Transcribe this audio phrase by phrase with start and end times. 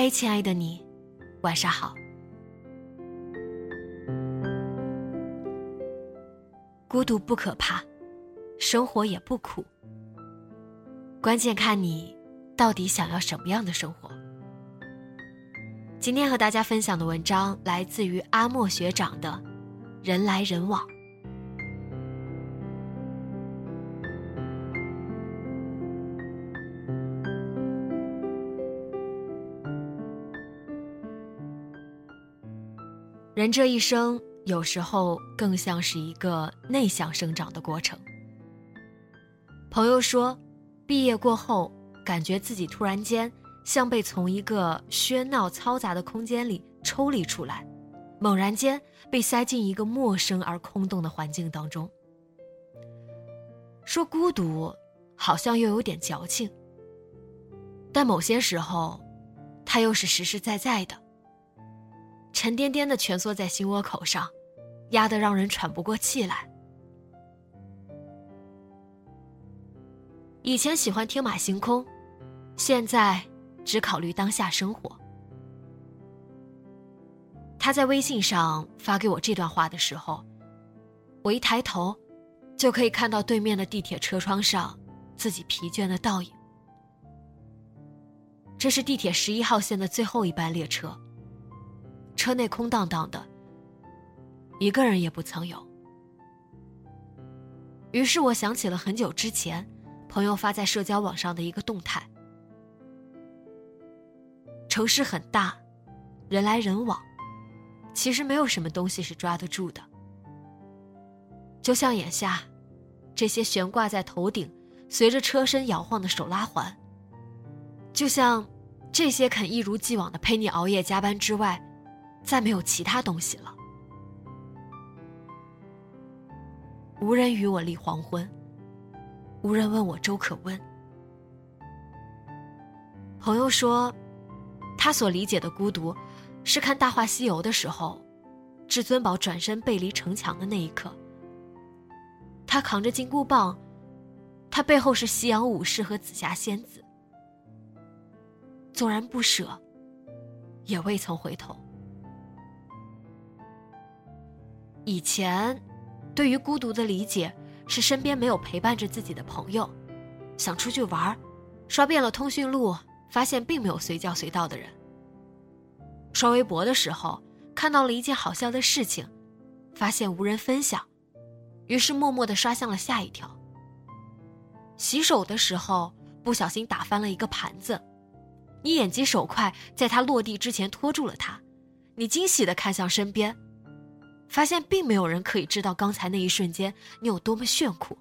[0.00, 0.80] 嗨，亲爱的你，
[1.40, 1.92] 晚上好。
[6.86, 7.82] 孤独不可怕，
[8.60, 9.64] 生活也不苦，
[11.20, 12.16] 关键看你
[12.56, 14.08] 到底想要什么样的生活。
[15.98, 19.30] 今天和大家分享的文章来自于阿莫学长的
[20.08, 20.80] 《人来人往》。
[33.38, 37.96] 人这一生，有时候更像是一个内向生长的过程。
[39.70, 40.36] 朋友说，
[40.88, 41.72] 毕业过后，
[42.04, 47.64] 感觉自己突然间像被从一个喧闹嘈杂的空间里抽离出来，
[48.18, 51.88] 猛然间被塞进一个陌生而空洞的环境当中。
[53.84, 54.74] 说孤独，
[55.14, 56.50] 好像又有点矫情，
[57.92, 59.00] 但某些时候，
[59.64, 60.96] 它又是实实在在的。
[62.40, 64.30] 沉甸甸的蜷缩在心窝口上，
[64.90, 66.48] 压得让人喘不过气来。
[70.42, 71.84] 以前喜欢天马行空，
[72.56, 73.20] 现在
[73.64, 74.96] 只考虑当下生活。
[77.58, 80.24] 他在微信上发给我这段话的时候，
[81.24, 81.92] 我一抬头，
[82.56, 84.78] 就可以看到对面的地铁车窗上
[85.16, 86.30] 自己疲倦的倒影。
[88.56, 90.96] 这是地铁十一号线的最后一班列车。
[92.18, 93.24] 车内空荡荡的，
[94.58, 95.64] 一个人也不曾有。
[97.92, 99.66] 于是我想起了很久之前，
[100.08, 102.02] 朋友发在社交网上的一个动态：
[104.68, 105.56] 城市很大，
[106.28, 107.00] 人来人往，
[107.94, 109.80] 其实没有什么东西是抓得住的。
[111.62, 112.40] 就像眼下，
[113.14, 114.52] 这些悬挂在头顶、
[114.88, 116.76] 随着车身摇晃的手拉环，
[117.92, 118.44] 就像
[118.92, 121.64] 这些肯一如既往的陪你熬夜加班之外。
[122.28, 123.54] 再没有其他东西了。
[127.00, 128.28] 无人与我立黄昏，
[129.40, 130.60] 无人问我粥可温。
[133.18, 133.90] 朋友说，
[134.76, 135.96] 他所理解的孤独，
[136.44, 137.98] 是看《大话西游》的时候，
[138.66, 140.94] 至尊宝转身背离城墙的那一刻。
[142.46, 143.58] 他扛着金箍棒，
[144.50, 146.84] 他背后是夕阳武士和紫霞仙子，
[148.74, 149.58] 纵然不舍，
[150.66, 151.56] 也未曾回头。
[154.88, 155.62] 以前，
[156.14, 157.30] 对于孤独的理解
[157.66, 159.68] 是身边没有陪伴着自己的朋友，
[160.38, 161.14] 想出去玩
[161.68, 162.74] 刷遍了通讯录，
[163.10, 164.66] 发现并没有随叫随到的人。
[166.14, 167.22] 刷微博的时候
[167.54, 169.06] 看到了一件好笑的事情，
[169.74, 170.82] 发现无人分享，
[171.66, 173.30] 于是默默的刷向了下一条。
[174.78, 175.92] 洗手的时候
[176.24, 177.78] 不小心打翻了一个盘子，
[178.62, 181.38] 你眼疾手快，在它落地之前拖住了它，
[181.94, 183.36] 你惊喜的看向身边。
[184.28, 187.96] 发现并没有人可以知道刚才那一瞬间你有多么炫酷，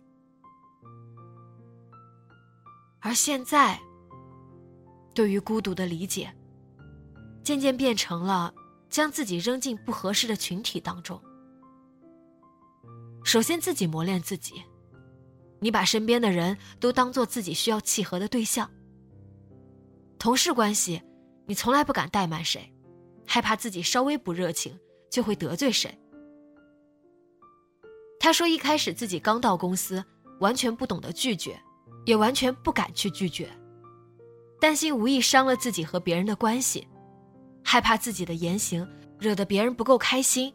[3.00, 3.79] 而现在，
[5.13, 6.33] 对于孤独的理解，
[7.44, 8.53] 渐渐变成了
[8.89, 11.19] 将自己扔进不合适的群体当中。
[13.24, 14.62] 首先自己磨练自己，
[15.59, 18.69] 你把身边的人都当做自己需要契合的对象。
[20.19, 21.01] 同事关系，
[21.45, 22.74] 你从来不敢怠慢谁，
[23.25, 24.77] 害怕自己稍微不热情
[25.09, 25.97] 就会得罪谁。
[28.19, 30.03] 他说：“一开始自己刚到公司，
[30.39, 31.57] 完全不懂得拒绝，
[32.05, 33.49] 也完全不敢去拒绝，
[34.59, 36.87] 担心无意伤了自己和别人的关系，
[37.63, 38.87] 害怕自己的言行
[39.19, 40.53] 惹得别人不够开心，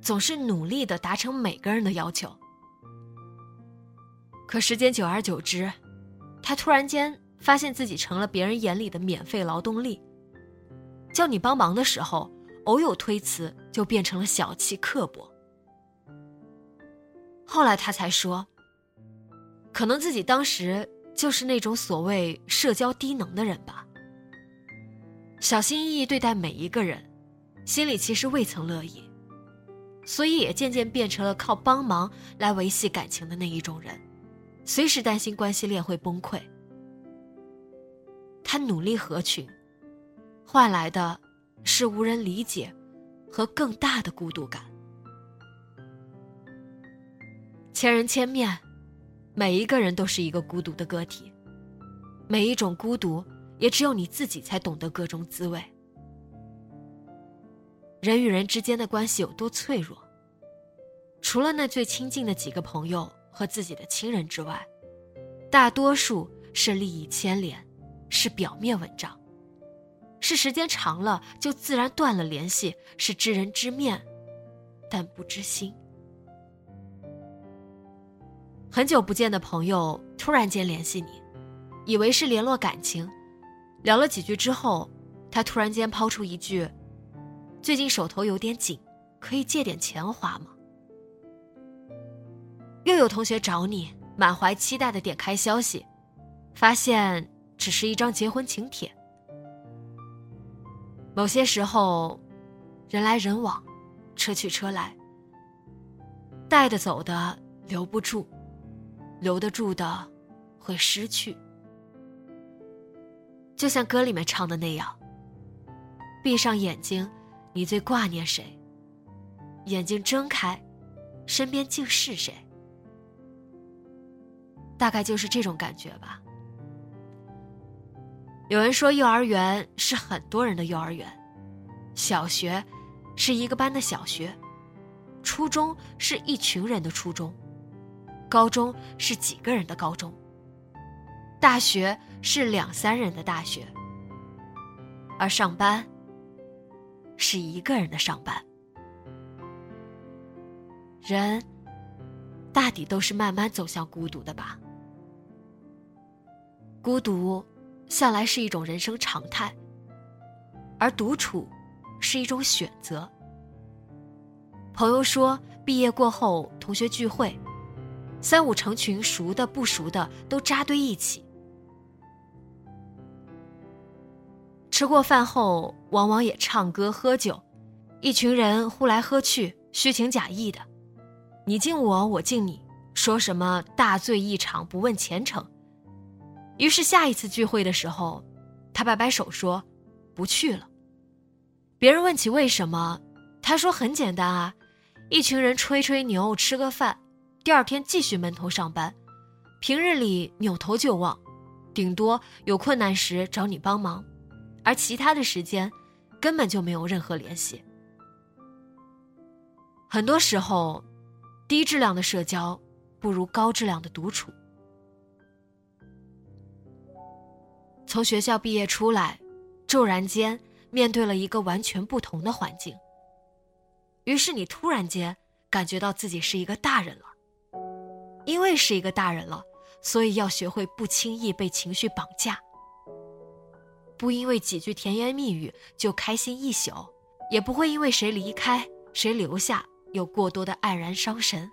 [0.00, 2.34] 总是努力的达成每个人的要求。
[4.46, 5.70] 可时间久而久之，
[6.42, 10.00] 他突然间发现自己成了别人眼里的免费劳动力。
[11.12, 12.30] 叫你帮忙的时候，
[12.64, 15.30] 偶有推辞，就变成了小气刻薄。
[17.50, 18.46] 后来他才说，
[19.72, 20.86] 可能自己当时
[21.16, 23.86] 就是那种所谓社交低能的人吧。
[25.40, 27.02] 小心翼翼对待每一个人，
[27.64, 29.02] 心里其实未曾乐意，
[30.04, 33.98] 所以也渐渐变成了靠帮忙来维系感情的那一种人，
[34.66, 36.38] 随时担心关系链会崩溃。
[38.44, 39.48] 他努力合群，
[40.44, 41.18] 换来的
[41.64, 42.74] 是无人理解
[43.32, 44.62] 和更大的孤独感。
[47.78, 48.58] 千人千面，
[49.34, 51.32] 每一个人都是一个孤独的个体，
[52.26, 53.24] 每一种孤独。
[53.58, 55.62] 也只有你自己才懂得各种滋味。
[58.02, 59.96] 人与人之间的关系有多脆弱？
[61.22, 64.60] 除了那最亲近的几个朋友和自己的亲人之外，
[65.48, 67.64] 大多数是利益牵连，
[68.08, 69.16] 是表面文章，
[70.18, 74.04] 是时间长了就自然断了联系，是知人知面，
[74.90, 75.72] 但不知心。
[78.70, 81.22] 很久不见的朋友突然间联系你，
[81.86, 83.08] 以为是联络感情。
[83.82, 84.90] 聊了几句之后，
[85.30, 86.68] 他突然间抛出一句
[87.62, 88.78] ：“最近手头有点紧，
[89.18, 90.46] 可以借点钱花吗？”
[92.84, 95.84] 又有同学找你，满怀期待的点开消息，
[96.54, 97.26] 发现
[97.56, 98.90] 只是一张结婚请帖。
[101.14, 102.20] 某些时候，
[102.90, 103.62] 人来人往，
[104.14, 104.94] 车去车来，
[106.48, 108.26] 带的走的留不住，
[109.20, 110.08] 留得住的
[110.58, 111.36] 会失去。
[113.56, 114.96] 就像歌里面唱的那样，
[116.22, 117.08] 闭上眼睛，
[117.52, 118.56] 你最挂念谁？
[119.66, 120.58] 眼睛睁开，
[121.26, 122.32] 身边竟是谁？
[124.78, 126.22] 大概就是这种感觉吧。
[128.48, 131.06] 有人说，幼儿园是很多人的幼儿园，
[131.94, 132.64] 小学
[133.16, 134.32] 是一个班的小学，
[135.22, 137.34] 初中是一群人的初中，
[138.28, 140.12] 高中是几个人的高中。
[141.40, 143.66] 大学是两三人的大学，
[145.18, 145.84] 而上班
[147.16, 148.34] 是一个人的上班。
[151.00, 151.42] 人
[152.52, 154.58] 大抵都是慢慢走向孤独的吧？
[156.82, 157.44] 孤独
[157.88, 159.54] 向来是一种人生常态，
[160.78, 161.48] 而独处
[162.00, 163.08] 是一种选择。
[164.74, 167.38] 朋友说，毕业过后同学聚会，
[168.20, 171.24] 三五成群，熟的不熟的都扎堆一起。
[174.70, 177.40] 吃过饭后，往往也唱歌喝酒，
[178.00, 180.60] 一群人呼来喝去，虚情假意的，
[181.44, 182.62] 你敬我，我敬你，
[182.94, 185.44] 说什么大醉一场，不问前程。
[186.58, 188.24] 于是下一次聚会的时候，
[188.72, 189.62] 他摆摆手说
[190.14, 190.68] 不去了。
[191.78, 193.00] 别人问起为什么，
[193.40, 194.54] 他说很简单啊，
[195.08, 196.98] 一群人吹吹牛，吃个饭，
[197.44, 198.94] 第二天继续闷头上班，
[199.60, 201.18] 平日里扭头就忘，
[201.72, 204.04] 顶多有困难时找你帮忙。
[204.64, 205.70] 而其他的时间，
[206.20, 207.64] 根本就没有任何联系。
[209.88, 210.84] 很多时候，
[211.48, 212.60] 低质量的社交
[213.00, 214.30] 不如高质量的独处。
[217.86, 219.18] 从学校毕业出来，
[219.66, 220.38] 骤然间
[220.70, 222.76] 面对了一个完全不同的环境。
[224.04, 225.16] 于是你突然间
[225.48, 227.06] 感觉到自己是一个大人了。
[228.28, 229.42] 因为是一个大人了，
[229.80, 232.38] 所以要学会不轻易被情绪绑架。
[233.96, 236.70] 不因为几句甜言蜜语就开心一宿，
[237.30, 241.50] 也不会因为谁离开谁留下有过多的黯然伤神。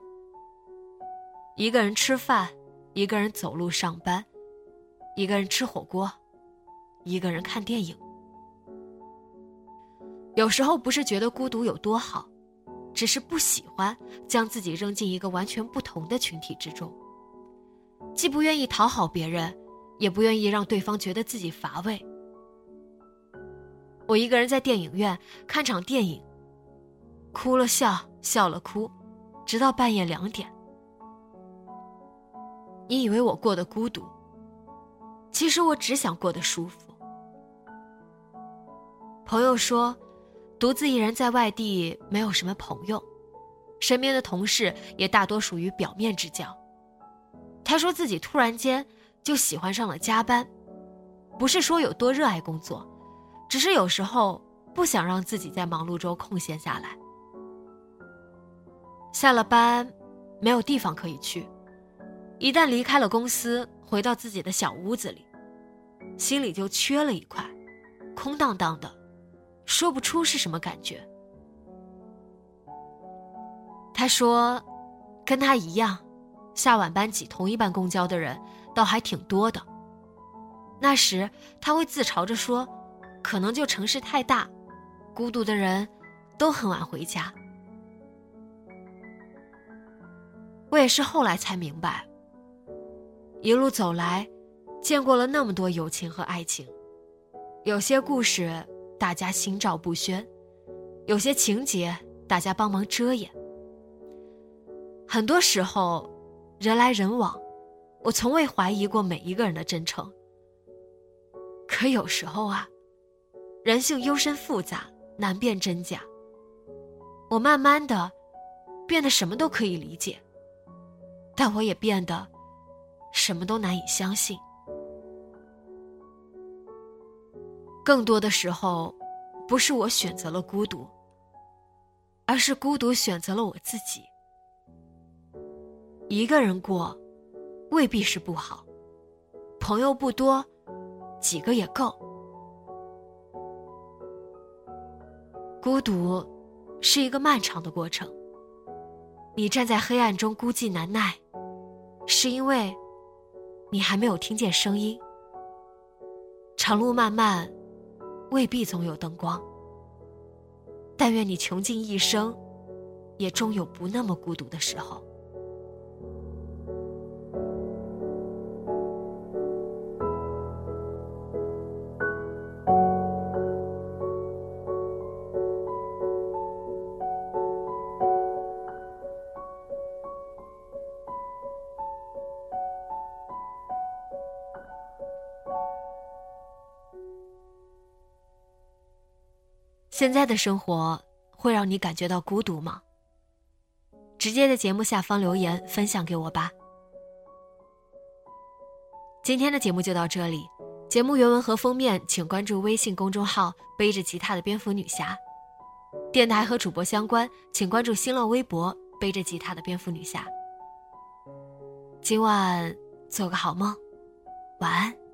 [1.55, 2.49] 一个人吃饭，
[2.91, 4.25] 一个人走路上班，
[5.15, 6.11] 一个人吃火锅，
[7.05, 7.97] 一个人看电影。
[10.35, 12.27] 有时候不是觉得孤独有多好，
[12.95, 13.95] 只是不喜欢
[14.27, 16.91] 将自己扔进一个完全不同的群体之中，
[18.15, 19.55] 既不愿意讨好别人，
[19.99, 22.03] 也不愿意让对方觉得自己乏味。
[24.07, 26.23] 我一个人在电影院看场电影，
[27.33, 28.89] 哭了笑，笑了哭，
[29.45, 30.47] 直到半夜两点。
[32.87, 34.03] 你以为我过得孤独，
[35.31, 36.93] 其实我只想过得舒服。
[39.25, 39.93] 朋友说，
[40.59, 43.03] 独自一人在外地没有什么朋友，
[43.79, 46.45] 身边的同事也大多属于表面之交。
[47.63, 48.85] 他说自己突然间
[49.23, 50.47] 就喜欢上了加班，
[51.37, 52.87] 不是说有多热爱工作。
[53.49, 54.41] 只是有时候
[54.73, 56.97] 不想让自己在忙碌中空闲下来。
[59.13, 59.91] 下了班，
[60.41, 61.47] 没有地方可以去，
[62.39, 65.25] 一旦离开了公司，回到自己的小屋子里，
[66.17, 67.45] 心里就缺了一块，
[68.15, 68.91] 空荡荡的，
[69.65, 71.05] 说不出是什么感觉。
[73.93, 74.61] 他说，
[75.25, 75.97] 跟他一样，
[76.53, 78.39] 下晚班挤同一班公交的人
[78.73, 79.61] 倒还挺多的。
[80.79, 81.29] 那时
[81.61, 82.67] 他会自嘲着说，
[83.23, 84.47] 可能就城市太大，
[85.13, 85.87] 孤独的人
[86.37, 87.33] 都很晚回家。
[90.69, 92.05] 我也是后来才明白，
[93.41, 94.27] 一路走来，
[94.81, 96.67] 见过了那么多友情和爱情，
[97.63, 98.61] 有些故事
[98.97, 100.25] 大家心照不宣，
[101.05, 101.95] 有些情节
[102.27, 103.29] 大家帮忙遮掩。
[105.07, 106.09] 很多时候，
[106.59, 107.39] 人来人往，
[108.03, 110.11] 我从未怀疑过每一个人的真诚。
[111.67, 112.67] 可有时候啊，
[113.63, 114.85] 人性幽深复杂，
[115.17, 116.01] 难辨真假。
[117.29, 118.11] 我慢慢的，
[118.87, 120.17] 变得什么都可以理解。
[121.35, 122.25] 但我也变得
[123.11, 124.37] 什么都难以相信。
[127.85, 128.93] 更多的时候，
[129.47, 130.87] 不是我选择了孤独，
[132.25, 134.01] 而是孤独选择了我自己。
[136.09, 136.97] 一个人过，
[137.69, 138.65] 未必是不好。
[139.59, 140.43] 朋友不多，
[141.21, 141.95] 几个也够。
[145.61, 146.25] 孤独
[146.81, 148.11] 是一个漫长的过程。
[149.35, 151.13] 你站在黑暗中孤寂难耐。
[152.07, 152.75] 是因为，
[153.71, 154.99] 你还没有听见声音。
[156.55, 157.51] 长路漫漫，
[158.31, 159.41] 未必总有灯光。
[160.97, 162.35] 但愿你穷尽一生，
[163.17, 165.03] 也终有不那么孤独的时候。
[189.97, 192.81] 现在的生活会让你感觉到孤独吗？
[194.19, 196.51] 直接在节目下方留言分享给我吧。
[199.23, 200.45] 今天的节目就到这里，
[200.89, 205.17] 节目原文和封面请关注微信公众号“背着吉他的蝙蝠女侠”，
[206.11, 210.27] 电台和主播相关请关注新浪微博“背着吉他的蝙蝠女侠”。
[212.03, 212.75] 今晚
[213.09, 213.73] 做个好梦，
[214.59, 215.04] 晚安。